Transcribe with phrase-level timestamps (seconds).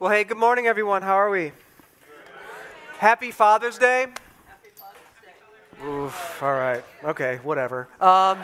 [0.00, 1.02] Well, hey, good morning, everyone.
[1.02, 1.52] How are we?
[2.96, 4.06] Happy Father's Day.
[5.84, 6.82] Oof, all right.
[7.04, 7.86] Okay, whatever.
[8.00, 8.38] Um,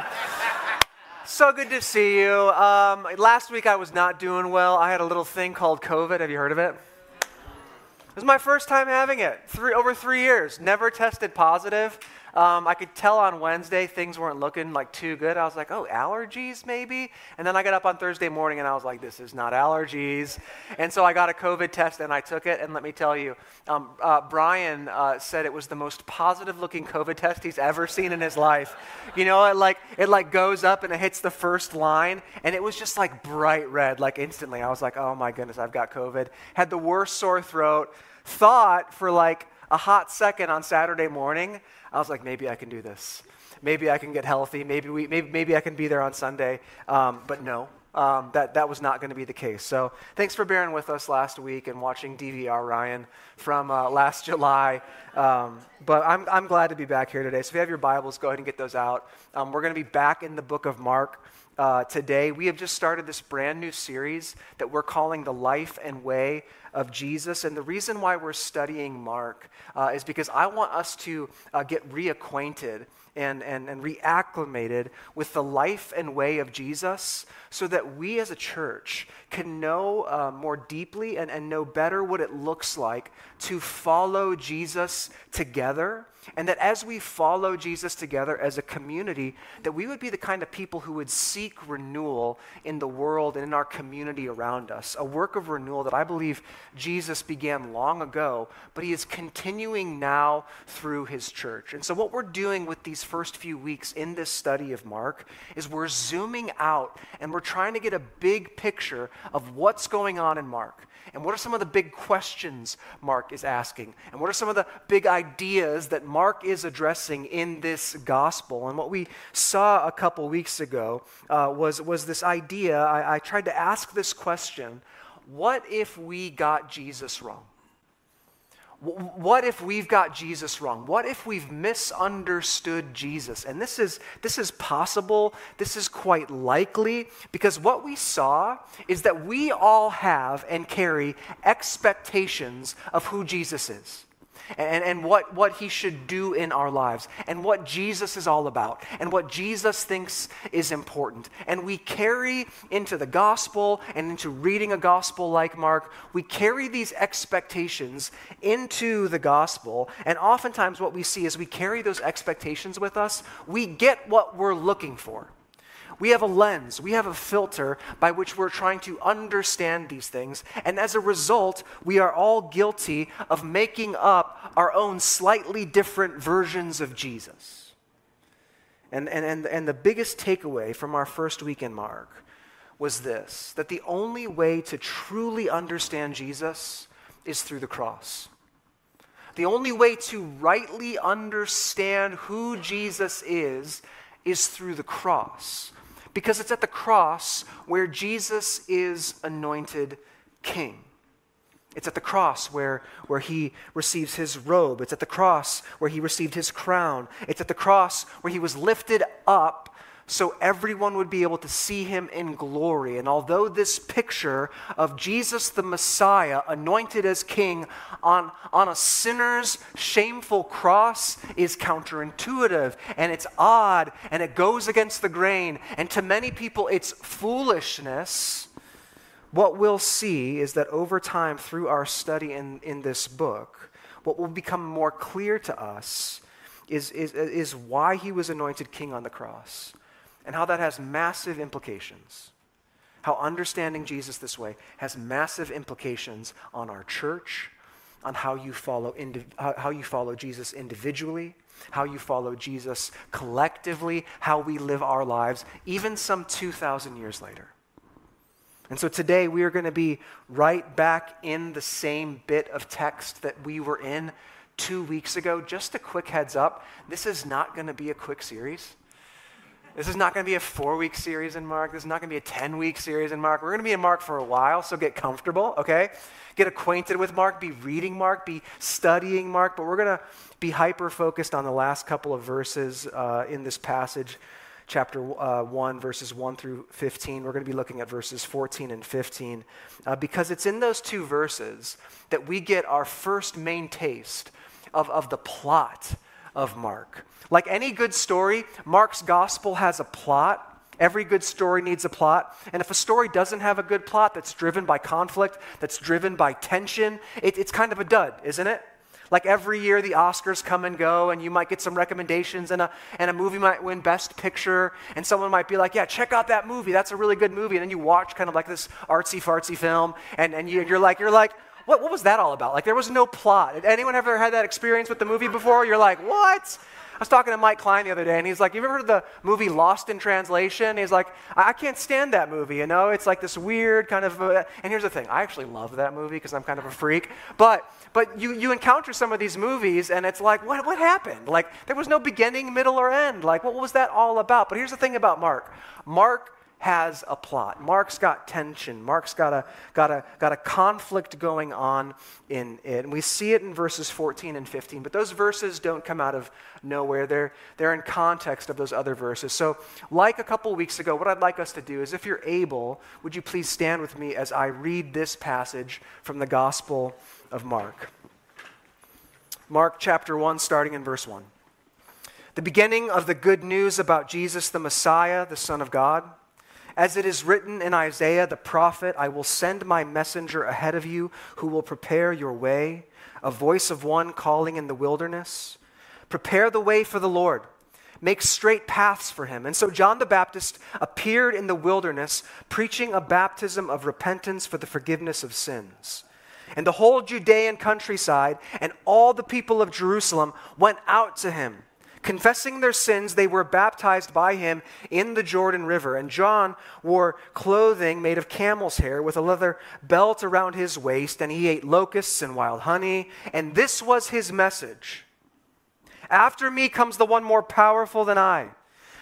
[1.24, 2.50] so good to see you.
[2.50, 4.76] Um, last week I was not doing well.
[4.76, 6.20] I had a little thing called COVID.
[6.20, 6.74] Have you heard of it?
[7.22, 9.40] It was my first time having it.
[9.46, 10.60] Three, over three years.
[10.60, 11.98] Never tested positive.
[12.36, 15.38] Um, I could tell on Wednesday things weren't looking like too good.
[15.38, 17.10] I was like, oh, allergies maybe?
[17.38, 19.54] And then I got up on Thursday morning and I was like, this is not
[19.54, 20.38] allergies.
[20.76, 22.60] And so I got a COVID test and I took it.
[22.60, 23.36] And let me tell you,
[23.68, 27.86] um, uh, Brian uh, said it was the most positive looking COVID test he's ever
[27.86, 28.76] seen in his life.
[29.16, 32.54] You know, it like, it like goes up and it hits the first line and
[32.54, 34.60] it was just like bright red, like instantly.
[34.60, 36.28] I was like, oh my goodness, I've got COVID.
[36.52, 37.94] Had the worst sore throat.
[38.26, 41.60] Thought for like a hot second on Saturday morning
[41.96, 43.22] I was like, maybe I can do this.
[43.62, 44.64] Maybe I can get healthy.
[44.64, 46.60] Maybe, we, maybe, maybe I can be there on Sunday.
[46.88, 49.62] Um, but no, um, that, that was not going to be the case.
[49.62, 53.06] So thanks for bearing with us last week and watching DVR Ryan
[53.38, 54.82] from uh, last July.
[55.14, 57.40] Um, but I'm, I'm glad to be back here today.
[57.40, 59.08] So if you have your Bibles, go ahead and get those out.
[59.32, 61.24] Um, we're going to be back in the book of Mark.
[61.58, 65.78] Uh, today, we have just started this brand new series that we're calling The Life
[65.82, 67.44] and Way of Jesus.
[67.44, 71.62] And the reason why we're studying Mark uh, is because I want us to uh,
[71.62, 72.84] get reacquainted
[73.16, 78.30] and, and, and reacclimated with the life and way of Jesus so that we as
[78.30, 83.10] a church can know uh, more deeply and, and know better what it looks like
[83.38, 89.72] to follow Jesus together and that as we follow Jesus together as a community, that
[89.72, 93.44] we would be the kind of people who would seek renewal in the world and
[93.44, 94.96] in our community around us.
[94.98, 96.42] A work of renewal that I believe
[96.74, 101.74] Jesus began long ago, but he is continuing now through his church.
[101.74, 105.28] And so, what we're doing with these first few weeks in this study of Mark
[105.54, 110.18] is we're zooming out and we're trying to get a big picture of what's going
[110.18, 110.86] on in Mark.
[111.14, 113.94] And what are some of the big questions Mark is asking?
[114.10, 118.68] And what are some of the big ideas that Mark is addressing in this gospel?
[118.68, 122.78] And what we saw a couple weeks ago uh, was, was this idea.
[122.78, 124.82] I, I tried to ask this question
[125.26, 127.42] what if we got Jesus wrong?
[128.80, 130.84] What if we've got Jesus wrong?
[130.86, 133.44] What if we've misunderstood Jesus?
[133.44, 135.34] And this is, this is possible.
[135.56, 141.16] This is quite likely because what we saw is that we all have and carry
[141.42, 144.04] expectations of who Jesus is
[144.58, 148.46] and, and what, what he should do in our lives and what Jesus is all
[148.46, 151.28] about and what Jesus thinks is important.
[151.46, 156.68] And we carry into the gospel and into reading a gospel like Mark, we carry
[156.68, 159.88] these expectations into the gospel.
[160.04, 164.36] And oftentimes, what we see is we carry those expectations with us, we get what
[164.36, 165.30] we're looking for.
[165.98, 170.08] We have a lens, we have a filter by which we're trying to understand these
[170.08, 170.44] things.
[170.64, 176.22] And as a result, we are all guilty of making up our own slightly different
[176.22, 177.72] versions of Jesus.
[178.92, 182.24] And, and, and, and the biggest takeaway from our first week in Mark
[182.78, 186.88] was this that the only way to truly understand Jesus
[187.24, 188.28] is through the cross.
[189.34, 193.82] The only way to rightly understand who Jesus is
[194.24, 195.72] is through the cross
[196.16, 199.98] because it's at the cross where Jesus is anointed
[200.42, 200.82] king.
[201.74, 204.80] It's at the cross where, where he receives his robe.
[204.80, 207.06] It's at the cross where he received his crown.
[207.28, 209.75] It's at the cross where he was lifted up
[210.08, 212.96] so everyone would be able to see him in glory.
[212.98, 217.66] And although this picture of Jesus the Messiah, anointed as king
[218.04, 225.02] on, on a sinner's shameful cross, is counterintuitive and it's odd and it goes against
[225.02, 228.46] the grain, and to many people it's foolishness,
[229.32, 233.70] what we'll see is that over time, through our study in, in this book,
[234.04, 236.20] what will become more clear to us
[236.68, 239.72] is, is, is why he was anointed king on the cross
[240.26, 242.32] and how that has massive implications.
[243.02, 247.50] How understanding Jesus this way has massive implications on our church,
[248.04, 248.94] on how you follow,
[249.38, 251.36] how you follow Jesus individually,
[251.70, 257.48] how you follow Jesus collectively, how we live our lives, even some 2,000 years later.
[258.68, 262.68] And so today we are going to be right back in the same bit of
[262.68, 264.10] text that we were in
[264.56, 265.40] two weeks ago.
[265.40, 268.74] Just a quick heads up this is not going to be a quick series.
[269.76, 271.72] This is not going to be a four week series in Mark.
[271.72, 273.42] This is not going to be a 10 week series in Mark.
[273.42, 275.90] We're going to be in Mark for a while, so get comfortable, okay?
[276.34, 280.00] Get acquainted with Mark, be reading Mark, be studying Mark, but we're going to
[280.40, 284.16] be hyper focused on the last couple of verses uh, in this passage
[284.66, 287.22] chapter uh, 1, verses 1 through 15.
[287.22, 289.44] We're going to be looking at verses 14 and 15
[289.84, 291.76] uh, because it's in those two verses
[292.08, 294.30] that we get our first main taste
[294.72, 295.96] of, of the plot
[296.36, 297.04] of Mark.
[297.30, 300.42] Like any good story, Mark's gospel has a plot.
[300.78, 302.36] Every good story needs a plot.
[302.52, 306.14] And if a story doesn't have a good plot that's driven by conflict, that's driven
[306.14, 308.62] by tension, it, it's kind of a dud, isn't it?
[309.10, 312.60] Like every year, the Oscars come and go, and you might get some recommendations, and
[312.60, 316.12] a, and a movie might win Best Picture, and someone might be like, Yeah, check
[316.12, 316.72] out that movie.
[316.72, 317.56] That's a really good movie.
[317.56, 320.78] And then you watch kind of like this artsy fartsy film, and, and you, you're
[320.78, 321.32] like, You're like,
[321.66, 322.54] what, what was that all about?
[322.54, 323.64] Like, there was no plot.
[323.64, 325.66] Anyone ever had that experience with the movie before?
[325.66, 326.58] You're like, What?
[326.94, 328.80] I was talking to Mike Klein the other day, and he's like, You ever heard
[328.82, 330.78] of the movie Lost in Translation?
[330.78, 332.88] He's like, I, I can't stand that movie, you know?
[332.90, 334.22] It's like this weird kind of.
[334.22, 336.70] Uh, and here's the thing I actually love that movie because I'm kind of a
[336.70, 337.10] freak.
[337.36, 341.28] But, but you, you encounter some of these movies, and it's like, what, what happened?
[341.28, 343.24] Like, there was no beginning, middle, or end.
[343.24, 344.48] Like, what was that all about?
[344.48, 345.52] But here's the thing about Mark
[345.84, 347.62] Mark has a plot.
[347.62, 348.82] Mark's got tension.
[348.82, 349.44] Mark's got a,
[349.74, 351.94] got a, got a conflict going on
[352.28, 352.84] in it.
[352.84, 354.82] And we see it in verses 14 and 15.
[354.82, 356.30] But those verses don't come out of
[356.62, 359.32] nowhere, they're, they're in context of those other verses.
[359.32, 359.58] So,
[359.90, 362.80] like a couple weeks ago, what I'd like us to do is if you're able,
[363.02, 366.96] would you please stand with me as I read this passage from the Gospel
[367.30, 367.90] of Mark?
[369.48, 371.22] Mark chapter 1, starting in verse 1.
[372.34, 376.02] The beginning of the good news about Jesus the Messiah, the Son of God.
[376.76, 380.84] As it is written in Isaiah the prophet, I will send my messenger ahead of
[380.84, 382.84] you who will prepare your way,
[383.22, 385.56] a voice of one calling in the wilderness.
[386.10, 387.42] Prepare the way for the Lord.
[388.02, 389.46] Make straight paths for him.
[389.46, 394.58] And so John the Baptist appeared in the wilderness, preaching a baptism of repentance for
[394.58, 396.04] the forgiveness of sins.
[396.54, 401.64] And the whole Judean countryside and all the people of Jerusalem went out to him
[402.06, 404.62] Confessing their sins, they were baptized by him
[404.92, 405.96] in the Jordan River.
[405.96, 406.54] And John
[406.84, 411.48] wore clothing made of camel's hair with a leather belt around his waist, and he
[411.48, 413.10] ate locusts and wild honey.
[413.32, 415.04] And this was his message
[416.08, 418.50] After me comes the one more powerful than I,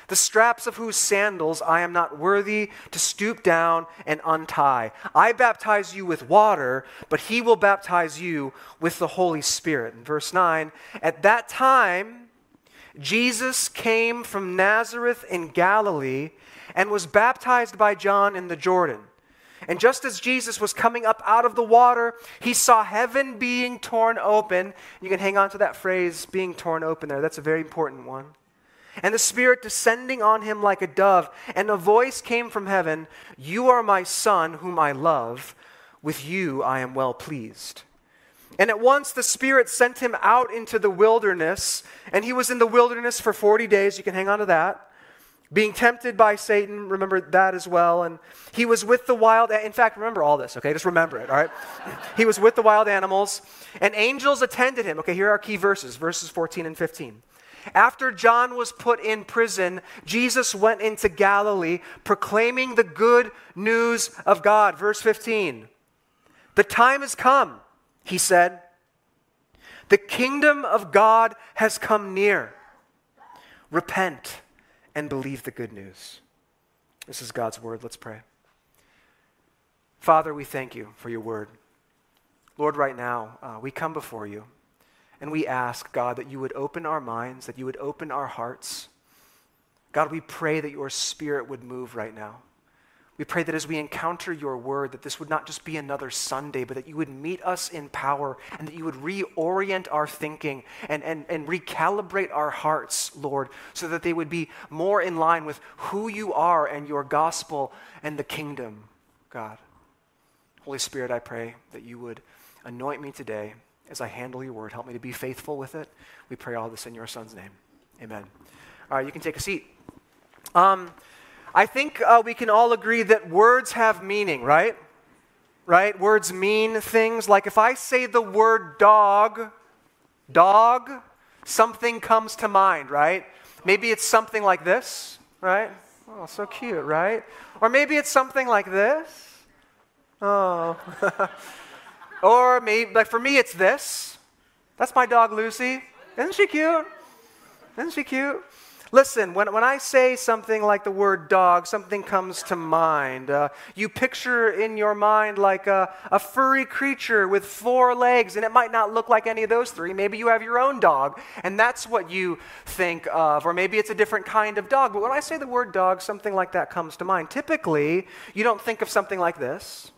[0.09, 4.93] the straps of whose sandals I am not worthy to stoop down and untie.
[5.15, 9.93] I baptize you with water, but he will baptize you with the Holy Spirit.
[9.93, 10.73] In verse 9,
[11.03, 12.24] at that time,
[12.99, 16.31] Jesus came from Nazareth in Galilee
[16.75, 19.01] and was baptized by John in the Jordan.
[19.67, 23.79] And just as Jesus was coming up out of the water, he saw heaven being
[23.79, 24.75] torn open.
[25.01, 27.21] You can hang on to that phrase, being torn open there.
[27.21, 28.27] That's a very important one.
[29.03, 31.31] And the Spirit descending on him like a dove.
[31.55, 33.07] And a voice came from heaven
[33.37, 35.55] You are my Son, whom I love.
[36.03, 37.83] With you I am well pleased.
[38.59, 42.59] And at once the Spirit sent him out into the wilderness, and he was in
[42.59, 43.99] the wilderness for 40 days.
[43.99, 44.89] You can hang on to that.
[45.53, 48.03] Being tempted by Satan, remember that as well.
[48.03, 48.19] And
[48.53, 50.73] he was with the wild, in fact, remember all this, okay?
[50.73, 51.51] Just remember it, all right?
[52.17, 53.43] he was with the wild animals,
[53.81, 54.99] and angels attended him.
[54.99, 57.23] Okay, here are our key verses, verses 14 and 15.
[57.75, 64.43] After John was put in prison, Jesus went into Galilee proclaiming the good news of
[64.43, 64.77] God.
[64.77, 65.69] Verse 15.
[66.57, 67.61] The time has come
[68.05, 68.61] he said,
[69.89, 72.55] The kingdom of God has come near.
[73.71, 74.43] Repent
[74.95, 76.21] and believe the good news.
[77.07, 77.83] This is God's word.
[77.83, 78.21] Let's pray.
[79.99, 81.49] Father, we thank you for your word.
[82.57, 84.45] Lord, right now, uh, we come before you
[85.21, 88.27] and we ask, God, that you would open our minds, that you would open our
[88.27, 88.89] hearts.
[89.93, 92.43] God, we pray that your spirit would move right now.
[93.17, 96.11] We pray that as we encounter your word, that this would not just be another
[96.11, 100.09] Sunday, but that you would meet us in power and that you would reorient our
[100.09, 105.17] thinking and, and, and recalibrate our hearts, Lord, so that they would be more in
[105.17, 108.89] line with who you are and your gospel and the kingdom,
[109.31, 109.59] God.
[110.65, 112.21] Holy Spirit, I pray that you would
[112.65, 113.55] anoint me today
[113.91, 114.73] as I handle your word.
[114.73, 115.89] Help me to be faithful with it.
[116.31, 117.51] We pray all this in your son's name.
[118.03, 118.25] Amen.
[118.91, 119.67] All right, you can take a seat.
[120.55, 120.91] Um,
[121.55, 124.77] I think uh, we can all agree that words have meaning, right?
[125.67, 125.99] Right?
[125.99, 127.29] Words mean things.
[127.29, 129.53] Like if I say the word dog,
[130.31, 130.91] dog,
[131.45, 133.25] something comes to mind, right?
[133.65, 135.71] Maybe it's something like this, right?
[136.09, 137.23] Oh, so cute, right?
[137.61, 139.39] Or maybe it's something like this.
[140.21, 140.77] Oh.
[142.23, 144.19] or maybe, like for me, it's this.
[144.77, 145.83] That's my dog Lucy.
[146.19, 146.87] Isn't she cute?
[147.79, 148.43] Isn't she cute?
[148.95, 153.29] Listen, when, when I say something like the word dog, something comes to mind.
[153.29, 158.45] Uh, you picture in your mind like a, a furry creature with four legs, and
[158.45, 159.93] it might not look like any of those three.
[159.93, 163.45] Maybe you have your own dog, and that's what you think of.
[163.45, 164.93] Or maybe it's a different kind of dog.
[164.93, 167.31] But when I say the word dog, something like that comes to mind.
[167.31, 169.91] Typically, you don't think of something like this,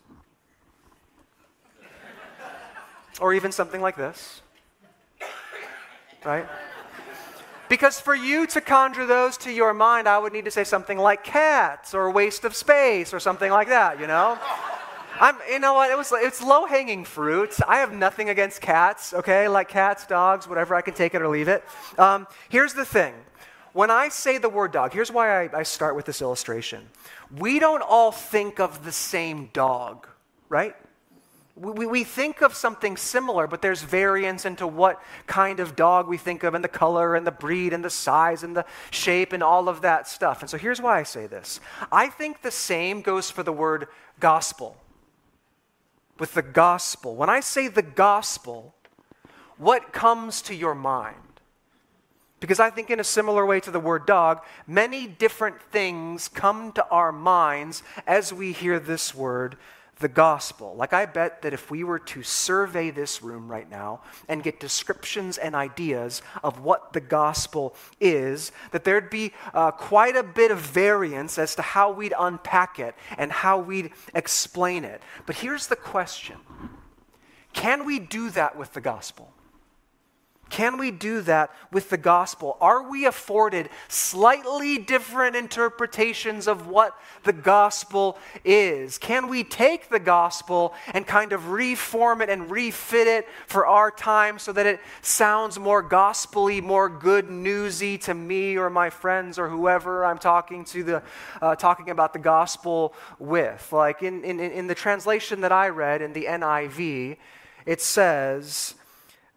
[3.20, 4.40] or even something like this,
[6.24, 6.46] right?
[7.68, 10.98] Because for you to conjure those to your mind, I would need to say something
[10.98, 14.38] like cats or waste of space or something like that, you know?
[15.18, 15.90] I'm, you know what?
[15.90, 17.56] It was, it's low hanging fruit.
[17.66, 19.48] I have nothing against cats, okay?
[19.48, 20.74] Like cats, dogs, whatever.
[20.74, 21.64] I can take it or leave it.
[21.98, 23.14] Um, here's the thing
[23.72, 26.88] when I say the word dog, here's why I, I start with this illustration.
[27.36, 30.06] We don't all think of the same dog,
[30.48, 30.74] right?
[31.56, 36.18] We, we think of something similar, but there's variance into what kind of dog we
[36.18, 39.42] think of, and the color, and the breed, and the size, and the shape, and
[39.42, 40.42] all of that stuff.
[40.42, 41.60] And so here's why I say this
[41.90, 43.88] I think the same goes for the word
[44.20, 44.76] gospel.
[46.18, 47.16] With the gospel.
[47.16, 48.74] When I say the gospel,
[49.58, 51.16] what comes to your mind?
[52.38, 56.72] Because I think, in a similar way to the word dog, many different things come
[56.72, 59.56] to our minds as we hear this word
[59.98, 60.74] the gospel.
[60.76, 64.60] Like, I bet that if we were to survey this room right now and get
[64.60, 70.50] descriptions and ideas of what the gospel is, that there'd be uh, quite a bit
[70.50, 75.02] of variance as to how we'd unpack it and how we'd explain it.
[75.24, 76.36] But here's the question
[77.54, 79.32] Can we do that with the gospel?
[80.48, 82.56] Can we do that with the gospel?
[82.60, 88.96] Are we afforded slightly different interpretations of what the gospel is?
[88.96, 93.90] Can we take the gospel and kind of reform it and refit it for our
[93.90, 99.40] time so that it sounds more gospely, more good newsy to me or my friends
[99.40, 101.02] or whoever I'm talking to the
[101.42, 103.72] uh, talking about the gospel with?
[103.72, 107.16] Like in, in, in the translation that I read in the NIV,
[107.66, 108.76] it says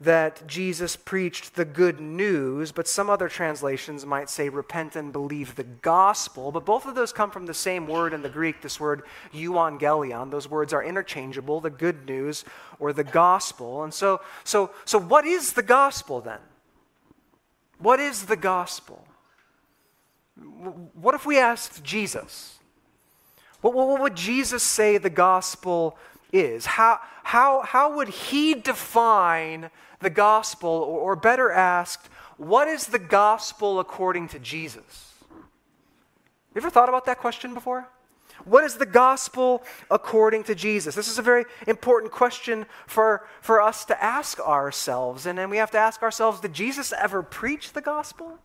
[0.02, 5.56] that Jesus preached the good news, but some other translations might say repent and believe
[5.56, 6.54] the gospel.
[6.54, 9.04] But both of those come from the same word in the Greek, this word
[9.34, 10.32] euangelion.
[10.32, 12.46] Those words are interchangeable, the good news
[12.80, 13.84] or the gospel.
[13.84, 16.40] And so, so, so what is the gospel then?
[17.78, 19.06] What is the gospel?
[20.94, 22.60] What if we asked Jesus?
[23.60, 25.98] What, what would Jesus say the gospel
[26.32, 26.66] is?
[26.66, 33.80] How, how, how would he define the gospel, or, better asked, what is the gospel
[33.80, 35.14] according to Jesus?
[35.30, 37.88] You ever thought about that question before?
[38.46, 40.96] What is the gospel according to Jesus?
[40.96, 45.26] This is a very important question for, for us to ask ourselves.
[45.26, 48.40] And then we have to ask ourselves did Jesus ever preach the gospel?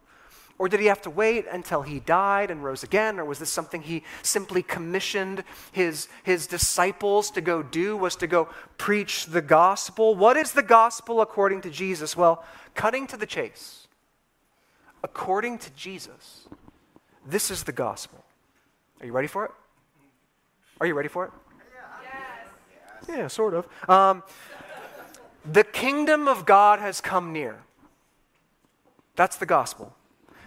[0.56, 3.18] Or did he have to wait until he died and rose again?
[3.18, 5.42] Or was this something he simply commissioned
[5.72, 10.14] his, his disciples to go do, was to go preach the gospel?
[10.14, 12.16] What is the gospel according to Jesus?
[12.16, 12.44] Well,
[12.74, 13.88] cutting to the chase,
[15.02, 16.46] according to Jesus,
[17.26, 18.24] this is the gospel.
[19.00, 19.50] Are you ready for it?
[20.80, 21.32] Are you ready for it?
[22.02, 23.08] Yes.
[23.08, 23.66] Yeah, sort of.
[23.88, 24.22] Um,
[25.50, 27.58] the kingdom of God has come near.
[29.16, 29.94] That's the gospel.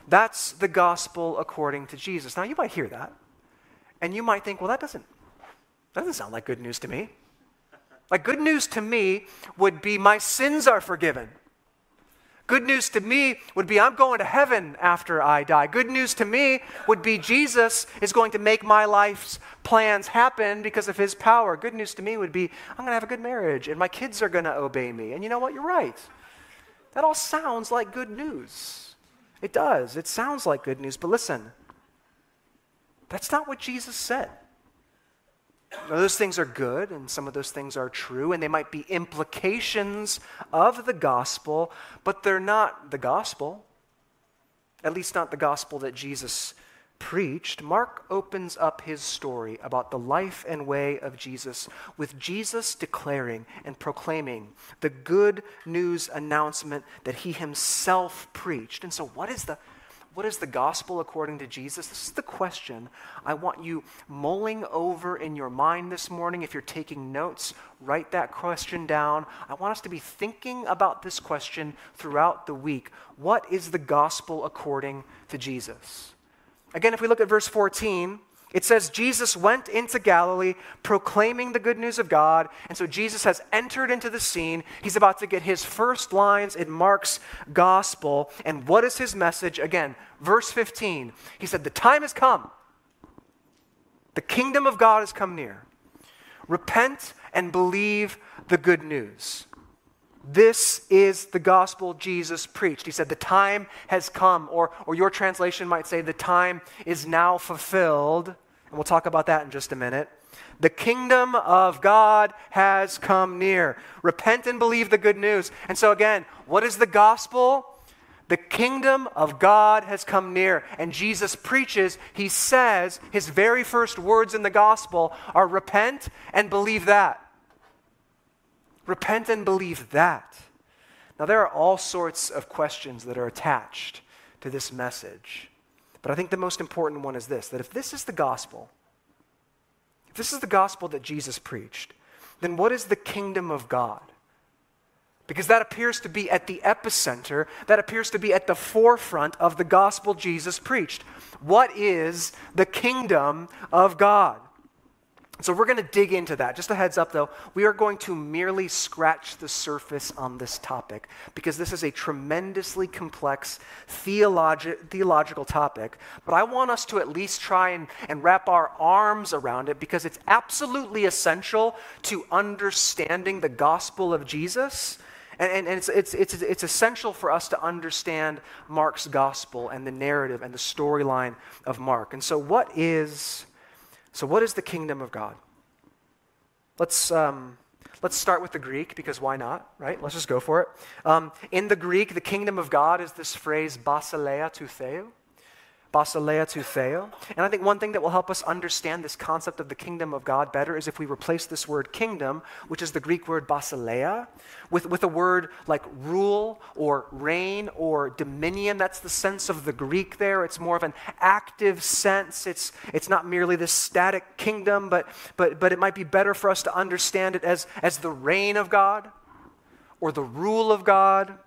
[0.07, 2.37] That's the gospel according to Jesus.
[2.37, 3.11] Now, you might hear that,
[4.01, 5.03] and you might think, well, that doesn't,
[5.93, 7.09] that doesn't sound like good news to me.
[8.09, 9.25] Like, good news to me
[9.57, 11.29] would be my sins are forgiven.
[12.47, 15.67] Good news to me would be I'm going to heaven after I die.
[15.67, 20.61] Good news to me would be Jesus is going to make my life's plans happen
[20.61, 21.57] because of his power.
[21.57, 23.89] Good news to me would be I'm going to have a good marriage and my
[23.89, 25.11] kids are going to obey me.
[25.11, 25.53] And you know what?
[25.53, 25.99] You're right.
[26.93, 28.86] That all sounds like good news.
[29.41, 29.97] It does.
[29.97, 31.51] It sounds like good news, but listen,
[33.09, 34.29] that's not what Jesus said.
[35.89, 38.71] Now, those things are good, and some of those things are true, and they might
[38.71, 40.19] be implications
[40.53, 41.71] of the gospel,
[42.03, 43.65] but they're not the gospel.
[44.83, 46.53] At least, not the gospel that Jesus
[46.99, 52.75] preached, Mark opens up his story about the life and way of Jesus with Jesus
[52.75, 54.49] declaring and proclaiming
[54.81, 58.83] the good news announcement that he himself preached.
[58.83, 59.57] And so, what is the
[60.17, 61.85] what is the gospel according to Jesus?
[61.89, 62.89] This is the question
[63.23, 66.41] I want you mulling over in your mind this morning.
[66.41, 69.27] If you're taking notes, write that question down.
[69.47, 72.89] I want us to be thinking about this question throughout the week.
[73.15, 76.15] What is the gospel according to Jesus?
[76.77, 78.19] Again, if we look at verse 14,
[78.53, 82.47] It says Jesus went into Galilee proclaiming the good news of God.
[82.69, 84.63] And so Jesus has entered into the scene.
[84.81, 87.19] He's about to get his first lines in Mark's
[87.51, 88.29] gospel.
[88.45, 89.59] And what is his message?
[89.59, 91.13] Again, verse 15.
[91.39, 92.49] He said, The time has come.
[94.13, 95.65] The kingdom of God has come near.
[96.47, 98.17] Repent and believe
[98.47, 99.46] the good news.
[100.29, 102.85] This is the gospel Jesus preached.
[102.85, 107.07] He said, The time has come, or, or your translation might say, The time is
[107.07, 108.27] now fulfilled.
[108.27, 110.09] And we'll talk about that in just a minute.
[110.59, 113.77] The kingdom of God has come near.
[114.01, 115.51] Repent and believe the good news.
[115.69, 117.65] And so, again, what is the gospel?
[118.27, 120.65] The kingdom of God has come near.
[120.77, 126.49] And Jesus preaches, he says, his very first words in the gospel are repent and
[126.49, 127.26] believe that.
[128.87, 130.35] Repent and believe that.
[131.19, 134.01] Now, there are all sorts of questions that are attached
[134.41, 135.49] to this message.
[136.01, 138.69] But I think the most important one is this that if this is the gospel,
[140.09, 141.93] if this is the gospel that Jesus preached,
[142.39, 144.01] then what is the kingdom of God?
[145.25, 149.35] Because that appears to be at the epicenter, that appears to be at the forefront
[149.35, 151.03] of the gospel Jesus preached.
[151.41, 154.39] What is the kingdom of God?
[155.39, 156.55] So we're going to dig into that.
[156.55, 160.57] Just a heads up though, we are going to merely scratch the surface on this
[160.57, 165.99] topic because this is a tremendously complex theologi- theological topic.
[166.25, 169.79] But I want us to at least try and, and wrap our arms around it
[169.79, 174.97] because it's absolutely essential to understanding the gospel of Jesus.
[175.37, 179.91] And, and, it's, it's, it's, it's essential for us to understand Mark's gospel and the
[179.91, 182.13] narrative and the storyline of Mark.
[182.13, 183.45] And so, what is
[184.17, 185.35] so, what is the kingdom of God?
[186.79, 187.59] Let's, um,
[188.01, 190.01] let's start with the Greek because why not, right?
[190.01, 190.67] Let's just go for it.
[191.05, 195.11] Um, in the Greek, the kingdom of God is this phrase, basileia tou theou
[195.97, 197.09] basileia tou theou.
[197.35, 200.13] And I think one thing that will help us understand this concept of the kingdom
[200.13, 203.47] of God better is if we replace this word kingdom, which is the Greek word
[203.47, 204.27] basileia,
[204.69, 208.77] with, with a word like rule or reign or dominion.
[208.77, 210.45] That's the sense of the Greek there.
[210.45, 212.45] It's more of an active sense.
[212.45, 216.49] It's, it's not merely this static kingdom, but, but, but it might be better for
[216.49, 219.09] us to understand it as, as the reign of God
[219.99, 221.37] or the rule of God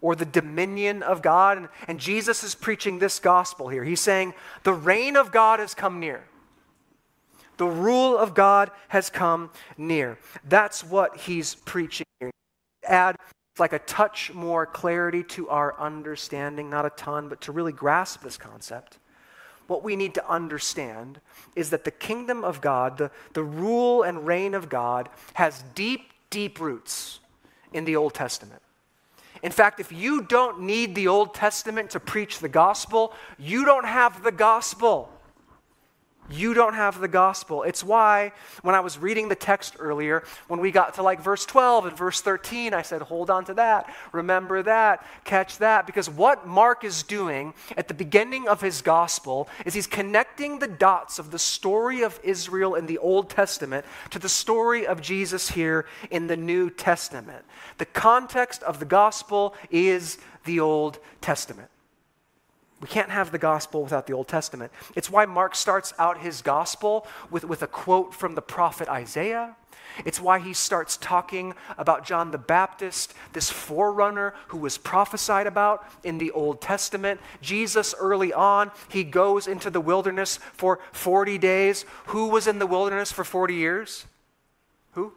[0.00, 1.58] or the dominion of God.
[1.58, 3.84] And, and, Jesus is preaching this gospel here.
[3.84, 6.24] He's saying, The reign of God has come near.
[7.56, 10.18] The rule of God has come near.
[10.48, 12.30] That's what he's preaching here.
[12.84, 13.16] Add
[13.58, 18.22] like a touch more clarity to our understanding, not a ton, but to really grasp
[18.22, 18.98] this concept.
[19.66, 21.20] What we need to understand
[21.54, 26.12] is that the kingdom of God, the, the rule and reign of God, has deep,
[26.30, 27.20] deep roots
[27.72, 28.62] in the Old Testament.
[29.42, 33.86] In fact, if you don't need the Old Testament to preach the gospel, you don't
[33.86, 35.10] have the gospel
[36.32, 37.62] you don't have the gospel.
[37.62, 41.44] It's why when I was reading the text earlier, when we got to like verse
[41.46, 45.86] 12 and verse 13, I said, hold on to that, remember that, catch that.
[45.86, 50.68] Because what Mark is doing at the beginning of his gospel is he's connecting the
[50.68, 55.50] dots of the story of Israel in the Old Testament to the story of Jesus
[55.50, 57.44] here in the New Testament.
[57.78, 61.68] The context of the gospel is the Old Testament.
[62.80, 64.72] We can't have the gospel without the Old Testament.
[64.96, 69.56] It's why Mark starts out his gospel with, with a quote from the prophet Isaiah.
[70.04, 75.84] It's why he starts talking about John the Baptist, this forerunner who was prophesied about
[76.04, 77.20] in the Old Testament.
[77.42, 81.84] Jesus, early on, he goes into the wilderness for 40 days.
[82.06, 84.06] Who was in the wilderness for 40 years?
[84.92, 85.12] Who?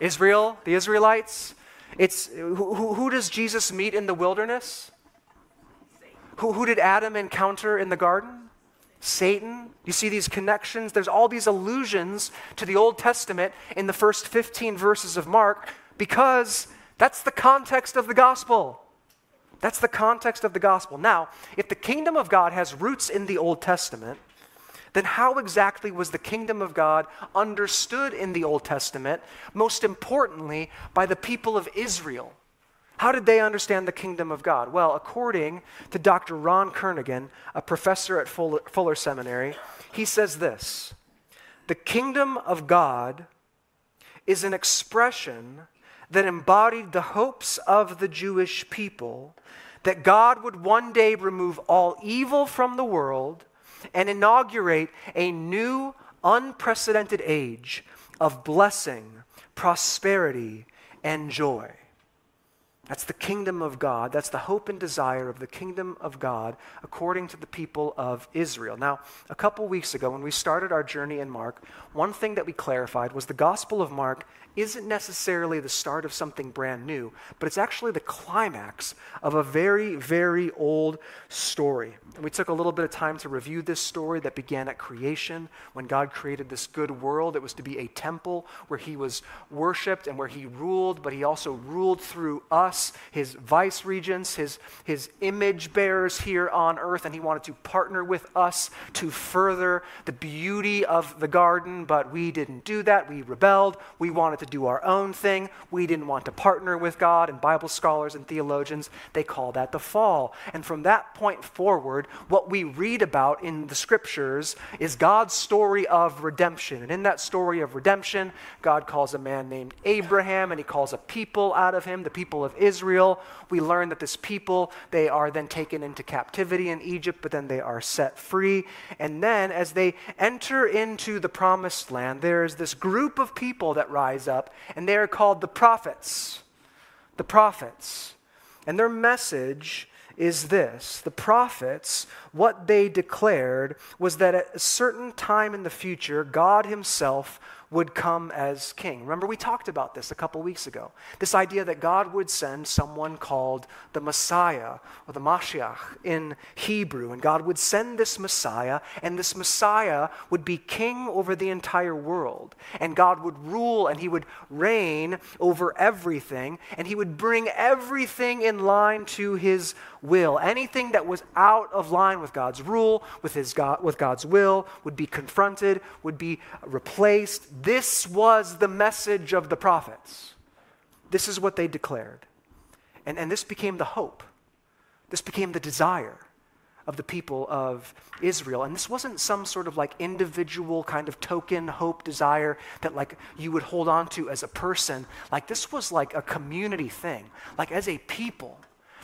[0.00, 1.54] Israel the Israelites.
[1.98, 4.90] It's, who, who, who does Jesus meet in the wilderness?
[6.36, 8.50] Who, who did Adam encounter in the garden?
[9.00, 9.70] Satan.
[9.84, 10.92] You see these connections?
[10.92, 15.68] There's all these allusions to the Old Testament in the first 15 verses of Mark
[15.98, 18.80] because that's the context of the gospel.
[19.60, 20.98] That's the context of the gospel.
[20.98, 24.18] Now, if the kingdom of God has roots in the Old Testament,
[24.94, 29.20] then how exactly was the kingdom of God understood in the Old Testament,
[29.52, 32.32] most importantly, by the people of Israel?
[32.98, 34.72] How did they understand the kingdom of God?
[34.72, 36.36] Well, according to Dr.
[36.36, 39.56] Ron Kernaghan, a professor at Fuller, Fuller Seminary,
[39.92, 40.94] he says this
[41.66, 43.26] The kingdom of God
[44.26, 45.62] is an expression
[46.10, 49.34] that embodied the hopes of the Jewish people
[49.82, 53.44] that God would one day remove all evil from the world
[53.92, 57.84] and inaugurate a new, unprecedented age
[58.20, 59.22] of blessing,
[59.54, 60.66] prosperity,
[61.02, 61.70] and joy.
[62.86, 64.12] That's the kingdom of God.
[64.12, 68.28] That's the hope and desire of the kingdom of God according to the people of
[68.34, 68.76] Israel.
[68.76, 72.46] Now, a couple weeks ago, when we started our journey in Mark, one thing that
[72.46, 77.12] we clarified was the Gospel of Mark isn't necessarily the start of something brand new,
[77.38, 81.96] but it's actually the climax of a very, very old story.
[82.14, 84.78] And we took a little bit of time to review this story that began at
[84.78, 87.34] creation when God created this good world.
[87.34, 91.12] It was to be a temple where He was worshiped and where He ruled, but
[91.12, 97.04] He also ruled through us, His vice regents, His, his image bearers here on earth,
[97.04, 102.12] and He wanted to partner with us to further the beauty of the garden, but
[102.12, 103.08] we didn't do that.
[103.08, 103.76] We rebelled.
[103.98, 105.48] We wanted to to do our own thing.
[105.70, 109.72] We didn't want to partner with God, and Bible scholars and theologians, they call that
[109.72, 110.34] the fall.
[110.52, 115.86] And from that point forward, what we read about in the scriptures is God's story
[115.86, 116.82] of redemption.
[116.82, 120.92] And in that story of redemption, God calls a man named Abraham, and he calls
[120.92, 123.20] a people out of him, the people of Israel.
[123.50, 127.48] We learn that this people, they are then taken into captivity in Egypt, but then
[127.48, 128.64] they are set free.
[128.98, 133.74] And then as they enter into the promised land, there is this group of people
[133.74, 136.42] that rise up up, and they are called the prophets.
[137.16, 138.14] The prophets.
[138.66, 145.12] And their message is this the prophets, what they declared was that at a certain
[145.12, 147.40] time in the future, God Himself
[147.74, 149.00] would come as king.
[149.00, 150.92] Remember, we talked about this a couple weeks ago.
[151.18, 157.10] This idea that God would send someone called the Messiah, or the Mashiach in Hebrew,
[157.10, 161.96] and God would send this Messiah, and this Messiah would be king over the entire
[161.96, 162.54] world.
[162.78, 168.42] And God would rule and he would reign over everything, and he would bring everything
[168.42, 170.38] in line to his will.
[170.38, 174.68] Anything that was out of line with God's rule, with, his God, with God's will,
[174.84, 177.63] would be confronted, would be replaced.
[177.64, 180.34] This was the message of the prophets.
[181.10, 182.26] This is what they declared.
[183.06, 184.22] And, and this became the hope.
[185.10, 186.18] This became the desire
[186.86, 188.62] of the people of Israel.
[188.62, 193.16] And this wasn't some sort of like individual kind of token hope desire that like
[193.38, 195.06] you would hold on to as a person.
[195.32, 197.30] Like this was like a community thing.
[197.56, 198.58] Like as a people,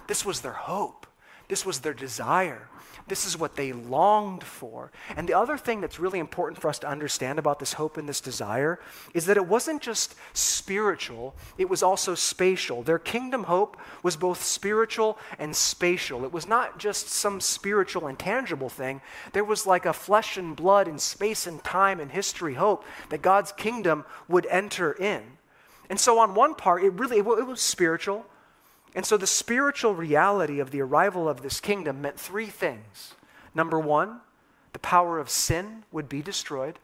[0.07, 1.07] this was their hope.
[1.51, 2.69] This was their desire.
[3.09, 4.93] This is what they longed for.
[5.17, 8.09] And the other thing that's really important for us to understand about this hope and
[8.09, 8.79] this desire
[9.15, 12.85] is that it wasn't just spiritual, it was also spatial.
[12.85, 16.25] Their kingdom hope was both spiritual and spatial.
[16.25, 19.01] It was not just some spiritual and tangible thing,
[19.33, 23.23] there was like a flesh and blood and space and time and history hope that
[23.23, 25.23] God's kingdom would enter in.
[25.89, 28.25] And so, on one part, it really it was spiritual.
[28.95, 33.15] And so the spiritual reality of the arrival of this kingdom meant three things.
[33.55, 34.21] Number one,
[34.73, 36.79] the power of sin would be destroyed.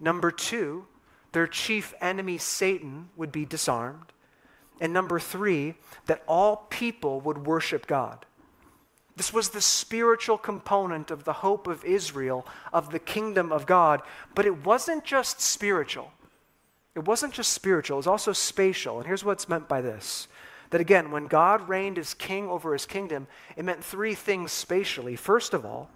[0.00, 0.86] Number two,
[1.32, 4.12] their chief enemy, Satan, would be disarmed.
[4.80, 5.74] And number three,
[6.06, 8.26] that all people would worship God.
[9.14, 14.02] This was the spiritual component of the hope of Israel, of the kingdom of God.
[14.34, 16.10] But it wasn't just spiritual.
[16.94, 18.98] It wasn't just spiritual, it was also spatial.
[18.98, 20.28] And here's what's meant by this
[20.72, 25.16] that again, when God reigned as king over his kingdom, it meant three things spatially.
[25.16, 25.90] First of all,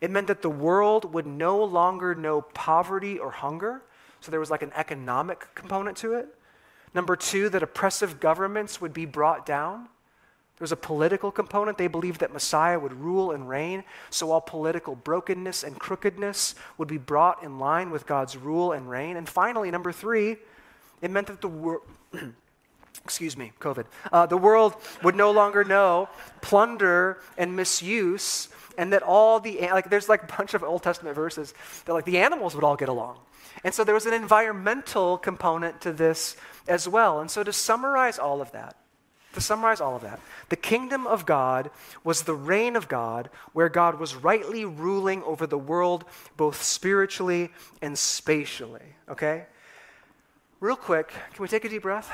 [0.00, 3.82] it meant that the world would no longer know poverty or hunger.
[4.22, 6.26] So there was like an economic component to it.
[6.94, 9.88] Number two, that oppressive governments would be brought down.
[10.56, 11.76] There was a political component.
[11.76, 16.88] They believed that Messiah would rule and reign, so all political brokenness and crookedness would
[16.88, 19.18] be brought in line with God's rule and reign.
[19.18, 20.36] And finally, number three,
[21.02, 21.82] it meant that the world.
[23.04, 26.08] excuse me, COVID, uh, the world would no longer know
[26.40, 31.14] plunder and misuse, and that all the, like, there's like a bunch of Old Testament
[31.14, 33.18] verses that, like, the animals would all get along.
[33.62, 36.36] And so there was an environmental component to this
[36.66, 37.20] as well.
[37.20, 38.76] And so to summarize all of that,
[39.34, 41.70] to summarize all of that, the kingdom of God
[42.04, 46.04] was the reign of God where God was rightly ruling over the world
[46.36, 47.50] both spiritually
[47.82, 48.94] and spatially.
[49.08, 49.46] Okay?
[50.60, 52.10] Real quick, can we take a deep breath?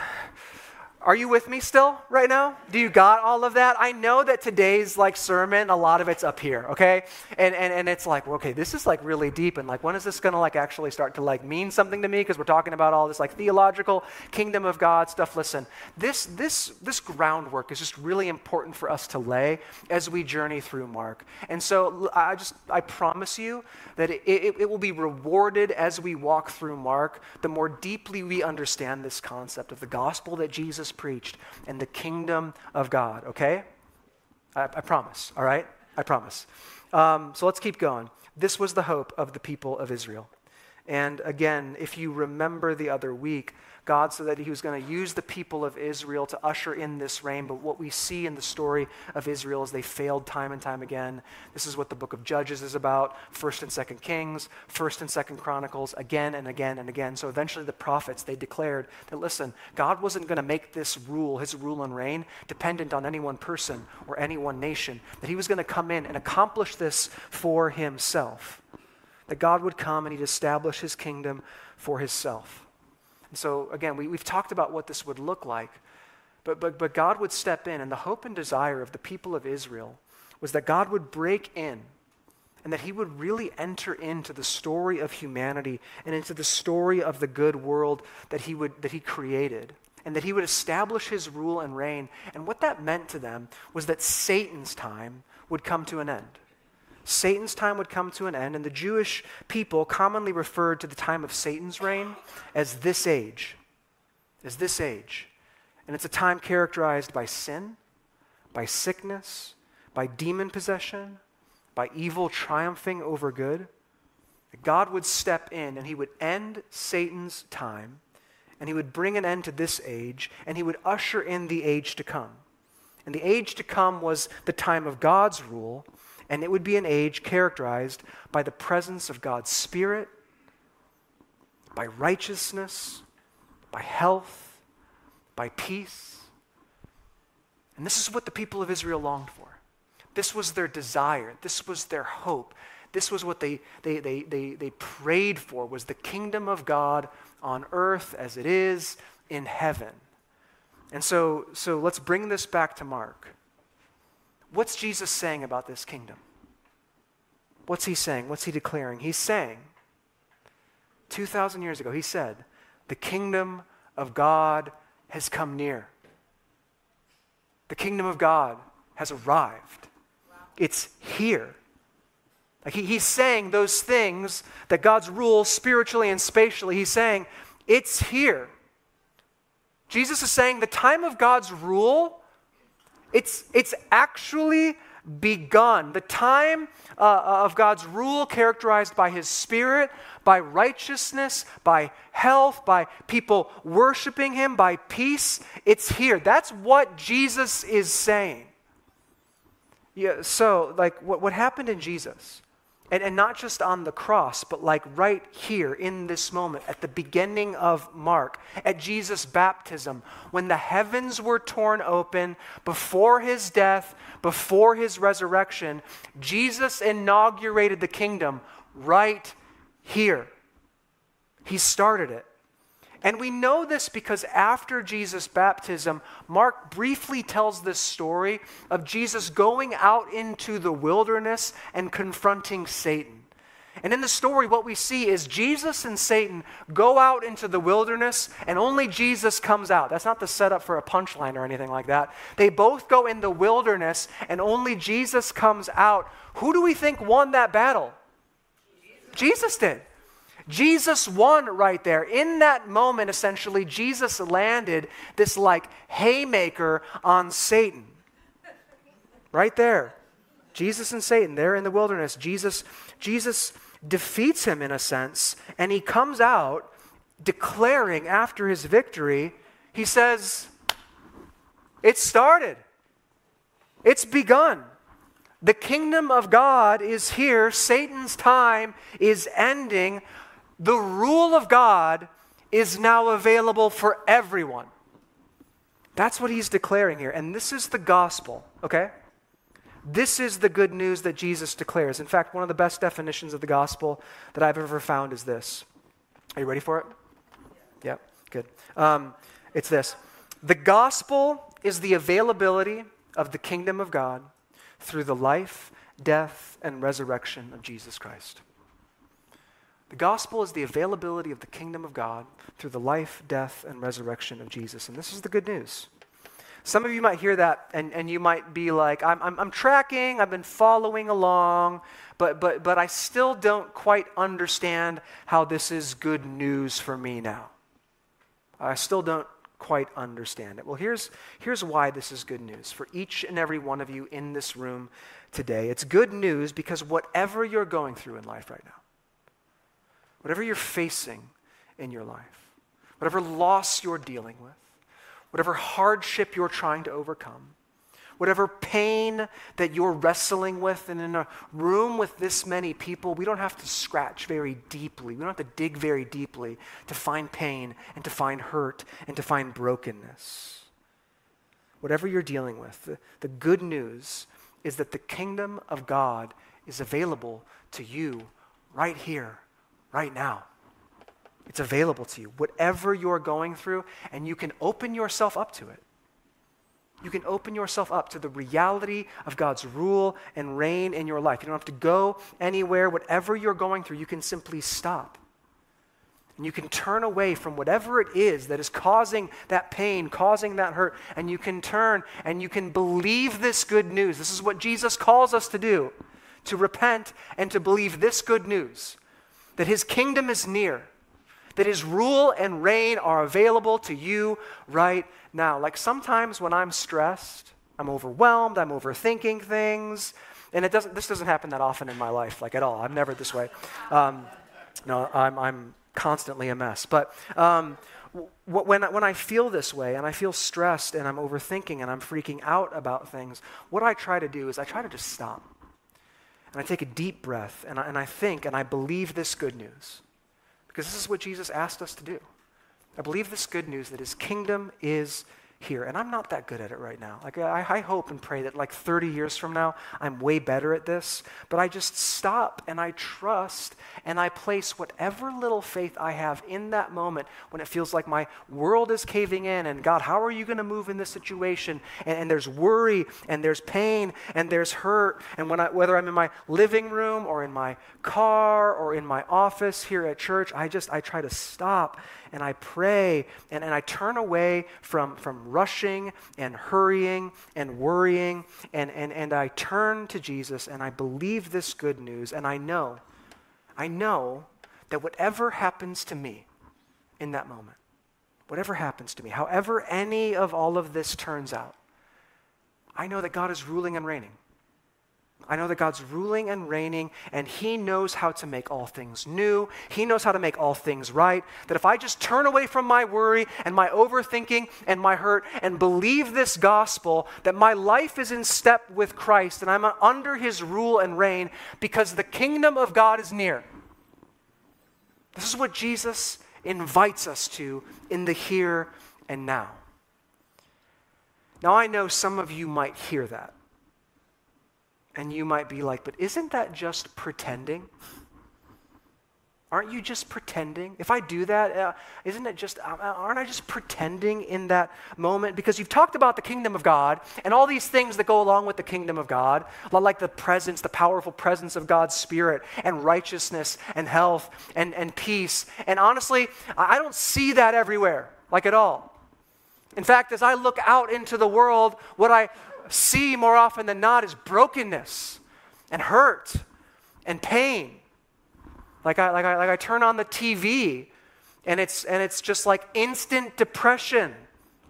[1.02, 2.58] Are you with me still right now?
[2.70, 3.74] Do you got all of that?
[3.78, 7.04] I know that today's like sermon, a lot of it's up here, okay?
[7.38, 10.04] And and, and it's like, okay, this is like really deep and like when is
[10.04, 12.20] this gonna like actually start to like mean something to me?
[12.20, 15.36] Because we're talking about all this like theological kingdom of God stuff.
[15.36, 19.58] Listen, this this this groundwork is just really important for us to lay
[19.88, 21.24] as we journey through Mark.
[21.48, 23.64] And so I just I promise you
[23.96, 28.22] that it, it, it will be rewarded as we walk through Mark, the more deeply
[28.22, 32.90] we understand this concept of the gospel that Jesus Jesus preached and the kingdom of
[32.90, 33.64] God, okay?
[34.54, 35.66] I, I promise, all right?
[35.96, 36.46] I promise.
[36.92, 38.10] Um, so let's keep going.
[38.36, 40.28] This was the hope of the people of Israel.
[40.86, 43.54] And again, if you remember the other week,
[43.90, 46.98] God so that he was going to use the people of Israel to usher in
[46.98, 47.48] this reign.
[47.48, 50.80] But what we see in the story of Israel is they failed time and time
[50.80, 51.22] again.
[51.54, 55.10] This is what the book of Judges is about 1st and 2nd Kings, 1st and
[55.10, 57.16] 2nd Chronicles, again and again and again.
[57.16, 61.38] So eventually the prophets, they declared that, listen, God wasn't going to make this rule,
[61.38, 65.34] his rule and reign, dependent on any one person or any one nation, that he
[65.34, 68.62] was going to come in and accomplish this for himself.
[69.26, 71.42] That God would come and he'd establish his kingdom
[71.76, 72.68] for himself.
[73.30, 75.70] And so, again, we, we've talked about what this would look like,
[76.44, 79.34] but, but, but God would step in, and the hope and desire of the people
[79.34, 79.98] of Israel
[80.40, 81.80] was that God would break in
[82.64, 87.02] and that he would really enter into the story of humanity and into the story
[87.02, 91.08] of the good world that he, would, that he created and that he would establish
[91.08, 92.08] his rule and reign.
[92.34, 96.38] And what that meant to them was that Satan's time would come to an end.
[97.04, 100.94] Satan's time would come to an end, and the Jewish people commonly referred to the
[100.94, 102.16] time of Satan's reign
[102.54, 103.56] as this age.
[104.44, 105.28] As this age.
[105.86, 107.76] And it's a time characterized by sin,
[108.52, 109.54] by sickness,
[109.94, 111.18] by demon possession,
[111.74, 113.66] by evil triumphing over good.
[114.62, 118.00] God would step in and he would end Satan's time,
[118.58, 121.64] and he would bring an end to this age, and he would usher in the
[121.64, 122.30] age to come.
[123.06, 125.86] And the age to come was the time of God's rule
[126.30, 130.08] and it would be an age characterized by the presence of God's Spirit,
[131.74, 133.02] by righteousness,
[133.72, 134.58] by health,
[135.34, 136.18] by peace.
[137.76, 139.58] And this is what the people of Israel longed for.
[140.14, 141.34] This was their desire.
[141.42, 142.54] This was their hope.
[142.92, 147.08] This was what they, they, they, they, they prayed for, was the kingdom of God
[147.42, 148.96] on earth as it is
[149.28, 149.92] in heaven.
[150.92, 153.34] And so, so let's bring this back to Mark.
[154.52, 156.16] What's Jesus saying about this kingdom?
[157.66, 158.28] What's he saying?
[158.28, 159.00] What's he declaring?
[159.00, 159.58] He's saying,
[161.10, 162.36] 2,000 years ago, he said,
[162.88, 163.62] The kingdom
[163.96, 164.72] of God
[165.10, 165.88] has come near.
[167.68, 168.56] The kingdom of God
[168.96, 169.88] has arrived.
[170.56, 171.54] It's here.
[172.64, 177.26] Like he, he's saying those things that God's rule spiritually and spatially, he's saying,
[177.66, 178.48] it's here.
[179.88, 182.19] Jesus is saying the time of God's rule
[183.12, 184.76] it's, it's actually
[185.20, 185.92] begun.
[185.92, 186.68] The time
[186.98, 189.90] uh, uh, of God's rule, characterized by His Spirit,
[190.24, 196.18] by righteousness, by health, by people worshiping Him, by peace, it's here.
[196.18, 198.46] That's what Jesus is saying.
[199.94, 202.42] Yeah, so, like, what, what happened in Jesus?
[202.90, 206.80] And, and not just on the cross, but like right here in this moment, at
[206.80, 213.50] the beginning of Mark, at Jesus' baptism, when the heavens were torn open before his
[213.50, 215.82] death, before his resurrection,
[216.18, 218.40] Jesus inaugurated the kingdom
[218.74, 219.34] right
[219.82, 220.26] here.
[221.44, 222.26] He started it.
[223.02, 229.30] And we know this because after Jesus' baptism, Mark briefly tells this story of Jesus
[229.30, 233.20] going out into the wilderness and confronting Satan.
[233.82, 237.60] And in the story, what we see is Jesus and Satan go out into the
[237.60, 239.88] wilderness, and only Jesus comes out.
[239.88, 242.12] That's not the setup for a punchline or anything like that.
[242.36, 246.10] They both go in the wilderness, and only Jesus comes out.
[246.34, 247.92] Who do we think won that battle?
[248.82, 249.80] Jesus, Jesus did.
[250.50, 252.02] Jesus won right there.
[252.02, 257.86] In that moment, essentially, Jesus landed this like haymaker on Satan.
[259.32, 259.94] Right there.
[260.52, 262.16] Jesus and Satan, they're in the wilderness.
[262.16, 262.64] Jesus,
[262.98, 263.52] Jesus
[263.86, 266.70] defeats him in a sense, and he comes out
[267.22, 269.32] declaring after his victory,
[269.72, 270.48] he says,
[271.82, 272.56] It started.
[273.84, 274.64] It's begun.
[275.42, 277.50] The kingdom of God is here.
[277.50, 280.02] Satan's time is ending
[280.60, 282.06] the rule of God
[282.52, 284.66] is now available for everyone.
[285.96, 287.10] That's what he's declaring here.
[287.10, 288.90] And this is the gospel, okay?
[289.84, 291.98] This is the good news that Jesus declares.
[291.98, 294.02] In fact, one of the best definitions of the gospel
[294.34, 295.64] that I've ever found is this.
[296.36, 296.86] Are you ready for it?
[297.82, 297.96] Yeah,
[298.30, 298.44] good.
[298.76, 299.14] Um,
[299.54, 299.96] it's this
[300.42, 302.84] The gospel is the availability
[303.16, 304.22] of the kingdom of God
[304.78, 308.42] through the life, death, and resurrection of Jesus Christ.
[309.90, 312.26] The gospel is the availability of the kingdom of God
[312.58, 314.88] through the life, death, and resurrection of Jesus.
[314.88, 315.88] And this is the good news.
[316.62, 319.50] Some of you might hear that and, and you might be like, I'm, I'm, I'm
[319.50, 321.80] tracking, I've been following along,
[322.18, 327.20] but, but, but I still don't quite understand how this is good news for me
[327.20, 327.50] now.
[328.60, 329.26] I still don't
[329.58, 330.66] quite understand it.
[330.66, 334.06] Well, here's, here's why this is good news for each and every one of you
[334.12, 334.90] in this room
[335.32, 335.70] today.
[335.70, 338.79] It's good news because whatever you're going through in life right now,
[340.22, 341.22] whatever you're facing
[341.78, 342.50] in your life,
[342.98, 344.52] whatever loss you're dealing with,
[345.30, 347.54] whatever hardship you're trying to overcome,
[348.18, 353.24] whatever pain that you're wrestling with, and in a room with this many people, we
[353.24, 355.14] don't have to scratch very deeply.
[355.14, 359.16] We don't have to dig very deeply to find pain and to find hurt and
[359.16, 360.64] to find brokenness.
[361.80, 364.26] Whatever you're dealing with, the, the good news
[364.64, 366.34] is that the kingdom of God
[366.66, 368.28] is available to you
[368.74, 369.38] right here,
[369.92, 370.44] right now.
[371.48, 375.68] It's available to you, whatever you're going through, and you can open yourself up to
[375.68, 375.82] it.
[377.02, 381.20] You can open yourself up to the reality of God's rule and reign in your
[381.20, 381.40] life.
[381.42, 382.90] You don't have to go anywhere.
[382.90, 385.16] Whatever you're going through, you can simply stop.
[386.36, 390.56] And you can turn away from whatever it is that is causing that pain, causing
[390.56, 394.18] that hurt, and you can turn and you can believe this good news.
[394.18, 395.92] This is what Jesus calls us to do
[396.44, 398.96] to repent and to believe this good news
[399.60, 400.80] that his kingdom is near
[401.54, 405.58] that his rule and reign are available to you right now.
[405.58, 410.14] Like sometimes when I'm stressed, I'm overwhelmed, I'm overthinking things,
[410.54, 412.80] and it doesn't, this doesn't happen that often in my life, like at all.
[412.80, 413.50] I'm never this way.
[413.90, 414.24] Um,
[414.86, 416.86] no, I'm, I'm constantly a mess.
[416.86, 417.76] But um,
[418.46, 422.00] when, when I feel this way and I feel stressed and I'm overthinking and I'm
[422.00, 425.42] freaking out about things, what I try to do is I try to just stop.
[426.52, 429.34] And I take a deep breath and I, and I think and I believe this
[429.34, 430.02] good news.
[430.66, 432.20] Because this is what Jesus asked us to do.
[432.98, 435.24] I believe this good news that his kingdom is
[435.60, 435.84] here.
[435.84, 437.20] And I'm not that good at it right now.
[437.22, 440.72] Like, I, I, hope and pray that, like, 30 years from now, I'm way better
[440.72, 441.22] at this.
[441.50, 446.42] But I just stop and I trust and I place whatever little faith I have
[446.48, 450.22] in that moment when it feels like my world is caving in and, God, how
[450.22, 451.82] are you going to move in this situation?
[452.06, 455.22] And, and, there's worry and there's pain and there's hurt.
[455.36, 459.04] And when I, whether I'm in my living room or in my car or in
[459.04, 461.98] my office here at church, I just, I try to stop
[462.32, 468.44] and I pray and, and I turn away from, from rushing and hurrying and worrying
[468.72, 472.56] and, and, and I turn to Jesus and I believe this good news and I
[472.56, 472.98] know,
[473.76, 474.46] I know
[474.90, 476.46] that whatever happens to me
[477.18, 477.76] in that moment,
[478.48, 481.74] whatever happens to me, however any of all of this turns out,
[482.96, 484.32] I know that God is ruling and reigning.
[485.48, 489.26] I know that God's ruling and reigning, and He knows how to make all things
[489.26, 489.68] new.
[489.88, 491.44] He knows how to make all things right.
[491.66, 495.44] That if I just turn away from my worry and my overthinking and my hurt
[495.60, 500.36] and believe this gospel, that my life is in step with Christ and I'm under
[500.36, 501.50] His rule and reign
[501.80, 503.64] because the kingdom of God is near.
[505.34, 508.88] This is what Jesus invites us to in the here
[509.28, 509.70] and now.
[511.62, 513.52] Now, I know some of you might hear that.
[515.20, 517.90] And you might be like, but isn't that just pretending?
[519.70, 520.96] Aren't you just pretending?
[520.98, 521.92] If I do that, uh,
[522.24, 525.56] not it just, uh, uh, aren't I just pretending in that moment?
[525.56, 528.64] Because you've talked about the kingdom of God and all these things that go along
[528.64, 529.66] with the kingdom of God,
[530.02, 535.14] like the presence, the powerful presence of God's Spirit, and righteousness, and health, and, and
[535.14, 535.66] peace.
[535.86, 539.10] And honestly, I don't see that everywhere, like at all.
[539.96, 542.48] In fact, as I look out into the world, what I,
[542.90, 545.40] see more often than not is brokenness
[545.90, 546.54] and hurt
[547.24, 547.96] and pain.
[549.04, 551.06] Like I, like I, like I turn on the TV
[551.64, 554.34] and it's, and it's just like instant depression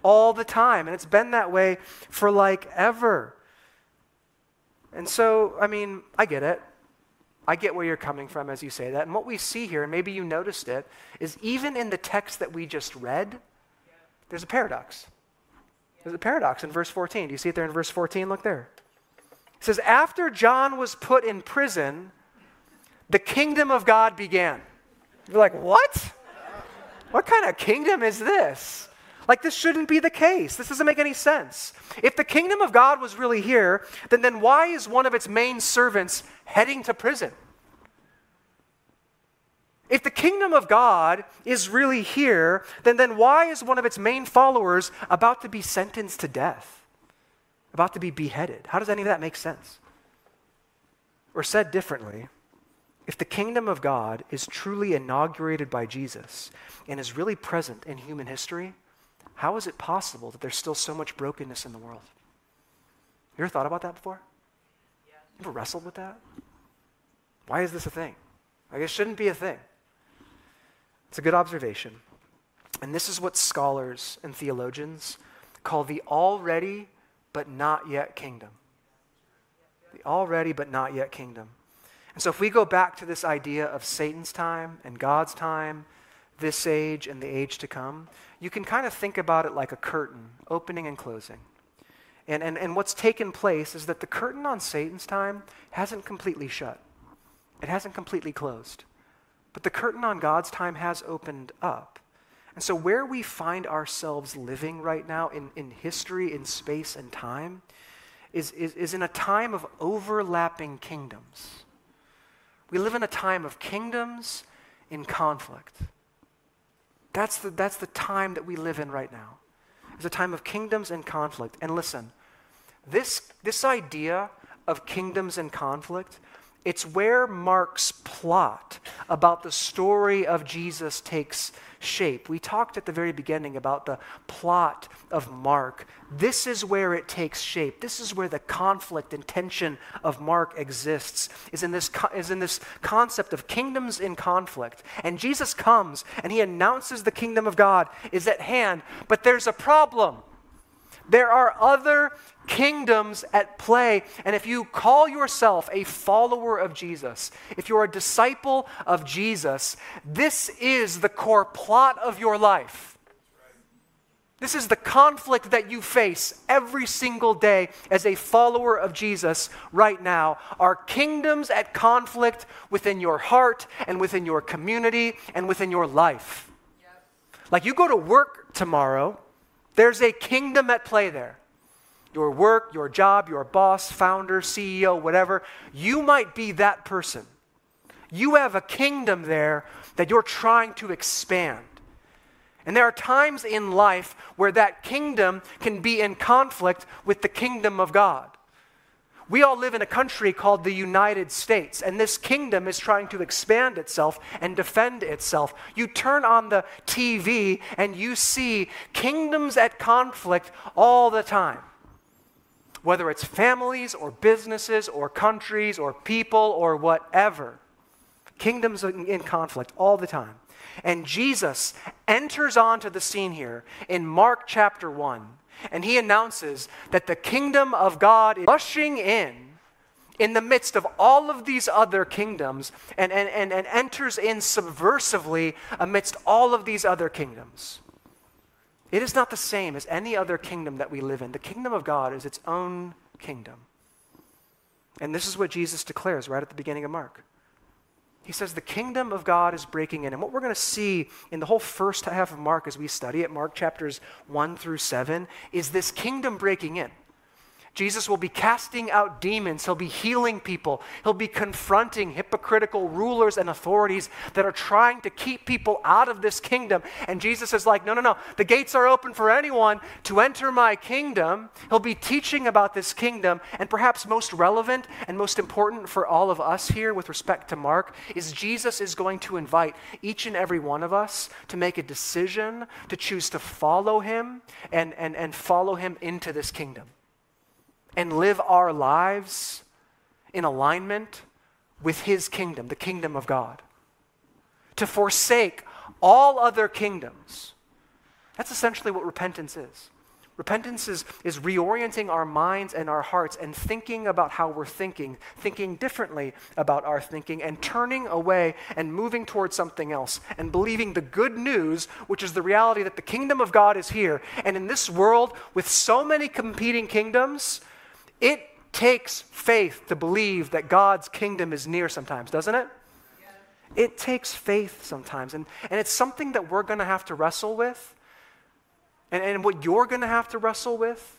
[0.03, 0.89] all the time.
[0.89, 3.37] And it's been that way for like ever.
[4.93, 6.61] And so, I mean, I get it.
[7.47, 9.03] I get where you're coming from as you say that.
[9.03, 10.87] And what we see here, and maybe you noticed it,
[11.19, 13.39] is even in the text that we just read,
[14.29, 15.07] there's a paradox.
[16.03, 17.29] There's a paradox in verse 14.
[17.29, 18.29] Do you see it there in verse 14?
[18.29, 18.69] Look there.
[19.57, 22.13] It says, After John was put in prison,
[23.11, 24.63] the kingdom of God began.
[25.29, 26.13] You're like, what?
[27.11, 28.89] What kind of kingdom is this?
[29.29, 30.57] Like, this shouldn't be the case.
[30.57, 31.73] This doesn't make any sense.
[32.03, 35.29] If the kingdom of God was really here, then, then why is one of its
[35.29, 37.33] main servants heading to prison?
[39.91, 43.99] If the kingdom of God is really here, then, then why is one of its
[43.99, 46.85] main followers about to be sentenced to death?
[47.75, 48.69] About to be beheaded?
[48.69, 49.81] How does any of that make sense?
[51.35, 52.29] Or said differently,
[53.07, 56.53] if the kingdom of God is truly inaugurated by Jesus
[56.87, 58.75] and is really present in human history,
[59.35, 62.03] how is it possible that there's still so much brokenness in the world?
[63.37, 64.21] You ever thought about that before?
[65.09, 65.15] Yeah.
[65.39, 66.21] You ever wrestled with that?
[67.49, 68.15] Why is this a thing?
[68.71, 69.59] Like, it shouldn't be a thing.
[71.11, 71.97] It's a good observation.
[72.81, 75.19] And this is what scholars and theologians
[75.65, 76.89] call the already
[77.33, 78.51] but not yet kingdom.
[79.93, 81.49] The already but not yet kingdom.
[82.15, 85.85] And so if we go back to this idea of Satan's time and God's time,
[86.39, 88.09] this age and the age to come,
[88.39, 91.39] you can kind of think about it like a curtain, opening and closing.
[92.29, 96.47] And, and, and what's taken place is that the curtain on Satan's time hasn't completely
[96.47, 96.81] shut,
[97.61, 98.85] it hasn't completely closed.
[99.53, 101.99] But the curtain on God's time has opened up.
[102.55, 107.11] And so, where we find ourselves living right now in, in history, in space and
[107.13, 107.63] time,
[108.33, 111.65] is, is, is in a time of overlapping kingdoms.
[112.71, 114.45] We live in a time of kingdoms
[114.91, 115.77] in conflict.
[117.13, 119.39] That's the, that's the time that we live in right now.
[119.95, 121.57] It's a time of kingdoms in conflict.
[121.61, 122.13] And listen,
[122.89, 124.31] this, this idea
[124.67, 126.21] of kingdoms in conflict
[126.65, 132.29] it's where Mark's plot about the story of Jesus takes shape.
[132.29, 135.87] We talked at the very beginning about the plot of Mark.
[136.11, 137.81] This is where it takes shape.
[137.81, 142.39] This is where the conflict and tension of Mark exists, is in this, is in
[142.39, 144.83] this concept of kingdoms in conflict.
[145.03, 149.47] And Jesus comes and he announces the kingdom of God is at hand, but there's
[149.47, 150.17] a problem.
[151.11, 152.13] There are other
[152.47, 154.05] kingdoms at play.
[154.25, 159.77] And if you call yourself a follower of Jesus, if you're a disciple of Jesus,
[160.05, 162.97] this is the core plot of your life.
[164.39, 169.51] This is the conflict that you face every single day as a follower of Jesus
[169.71, 170.39] right now.
[170.59, 176.51] Are kingdoms at conflict within your heart and within your community and within your life.
[176.81, 177.05] Yep.
[177.51, 179.21] Like you go to work tomorrow
[179.75, 181.39] there's a kingdom at play there.
[182.13, 185.43] Your work, your job, your boss, founder, CEO, whatever,
[185.73, 187.27] you might be that person.
[188.11, 189.65] You have a kingdom there
[189.97, 191.65] that you're trying to expand.
[192.67, 197.29] And there are times in life where that kingdom can be in conflict with the
[197.29, 198.29] kingdom of God.
[199.31, 203.07] We all live in a country called the United States, and this kingdom is trying
[203.09, 205.55] to expand itself and defend itself.
[205.77, 211.61] You turn on the TV and you see kingdoms at conflict all the time.
[212.83, 217.61] Whether it's families or businesses or countries or people or whatever,
[218.39, 220.40] kingdoms in conflict all the time.
[220.85, 221.75] And Jesus
[222.07, 225.27] enters onto the scene here in Mark chapter 1
[225.71, 229.51] and he announces that the kingdom of God is rushing in
[230.19, 234.37] in the midst of all of these other kingdoms and, and, and, and enters in
[234.37, 237.81] subversively amidst all of these other kingdoms.
[238.93, 241.33] It is not the same as any other kingdom that we live in.
[241.33, 243.55] The kingdom of God is its own kingdom.
[245.01, 247.25] And this is what Jesus declares right at the beginning of Mark.
[248.31, 250.13] He says the kingdom of God is breaking in.
[250.13, 252.87] And what we're going to see in the whole first half of Mark as we
[252.87, 256.93] study it, Mark chapters 1 through 7, is this kingdom breaking in.
[257.75, 259.65] Jesus will be casting out demons.
[259.65, 260.83] He'll be healing people.
[261.05, 266.21] He'll be confronting hypocritical rulers and authorities that are trying to keep people out of
[266.21, 266.83] this kingdom.
[267.07, 268.17] And Jesus is like, no, no, no.
[268.37, 271.49] The gates are open for anyone to enter my kingdom.
[271.69, 273.41] He'll be teaching about this kingdom.
[273.59, 277.57] And perhaps most relevant and most important for all of us here with respect to
[277.57, 281.79] Mark is Jesus is going to invite each and every one of us to make
[281.79, 284.43] a decision to choose to follow him
[284.73, 286.89] and, and, and follow him into this kingdom
[287.97, 289.65] and live our lives
[290.33, 291.23] in alignment
[291.83, 293.63] with His kingdom, the kingdom of God.
[294.77, 295.65] To forsake
[296.01, 297.53] all other kingdoms.
[298.37, 299.91] That's essentially what repentance is.
[300.41, 305.19] Repentance is, is reorienting our minds and our hearts and thinking about how we're thinking,
[305.37, 310.95] thinking differently about our thinking, and turning away and moving towards something else, and believing
[310.95, 314.23] the good news, which is the reality that the kingdom of God is here.
[314.43, 317.61] And in this world, with so many competing kingdoms,
[318.21, 322.69] it takes faith to believe that God's kingdom is near sometimes, doesn't it?
[323.77, 325.35] It takes faith sometimes.
[325.35, 327.95] And, and it's something that we're going to have to wrestle with.
[329.13, 331.19] And, and what you're going to have to wrestle with,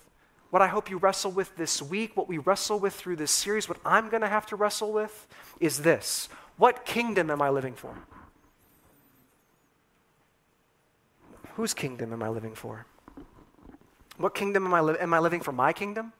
[0.49, 3.69] what I hope you wrestle with this week, what we wrestle with through this series,
[3.69, 5.27] what I'm going to have to wrestle with
[5.59, 6.27] is this
[6.57, 7.95] What kingdom am I living for?
[11.55, 12.85] Whose kingdom am I living for?
[14.17, 15.51] What kingdom am I, li- am I living for?
[15.51, 16.13] My kingdom?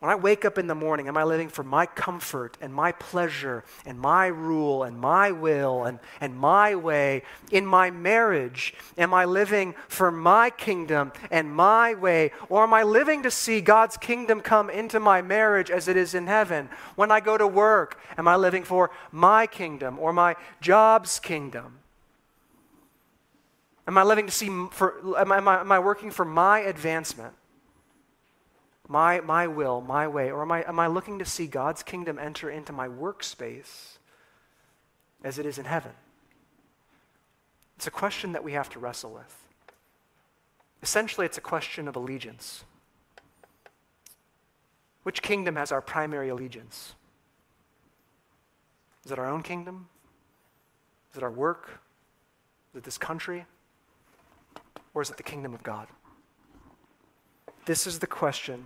[0.00, 2.92] When I wake up in the morning, am I living for my comfort and my
[2.92, 7.22] pleasure and my rule and my will and, and my way?
[7.50, 12.30] In my marriage, am I living for my kingdom and my way?
[12.48, 16.14] Or am I living to see God's kingdom come into my marriage as it is
[16.14, 16.68] in heaven?
[16.94, 21.80] When I go to work, am I living for my kingdom or my job's kingdom?
[23.88, 27.34] Am I living to see, for, am I, am I working for my advancement?
[28.88, 30.30] My, my will, my way?
[30.30, 33.98] Or am I, am I looking to see God's kingdom enter into my workspace
[35.22, 35.92] as it is in heaven?
[37.76, 39.36] It's a question that we have to wrestle with.
[40.82, 42.64] Essentially, it's a question of allegiance.
[45.02, 46.94] Which kingdom has our primary allegiance?
[49.04, 49.88] Is it our own kingdom?
[51.12, 51.80] Is it our work?
[52.72, 53.44] Is it this country?
[54.94, 55.88] Or is it the kingdom of God?
[57.64, 58.64] This is the question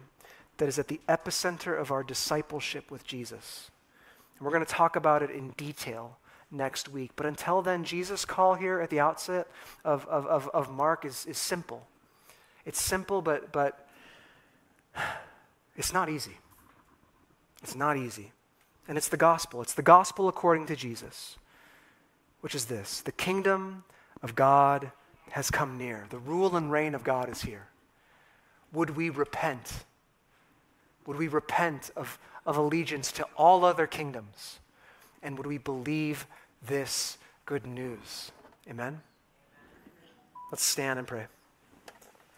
[0.59, 3.71] that is at the epicenter of our discipleship with Jesus.
[4.37, 6.19] And we're going to talk about it in detail
[6.51, 7.13] next week.
[7.17, 9.49] But until then, Jesus' call here at the outset
[9.85, 11.87] of, of, of, of Mark is, is simple.
[12.65, 13.89] It's simple, but, but
[15.77, 16.37] it's not easy.
[17.63, 18.33] It's not easy.
[18.89, 19.63] And it's the gospel.
[19.63, 21.39] It's the gospel according to Jesus,
[22.41, 23.85] which is this the kingdom
[24.23, 24.93] of God
[25.31, 26.07] has come near.
[26.11, 27.69] The rule and reign of God is here.
[28.73, 29.85] Would we repent?
[31.07, 34.61] Would we repent of, of allegiance to all other kingdoms?
[35.23, 36.27] And would we believe
[36.65, 38.31] this good news?
[38.69, 39.01] Amen?
[40.51, 41.27] Let's stand and pray.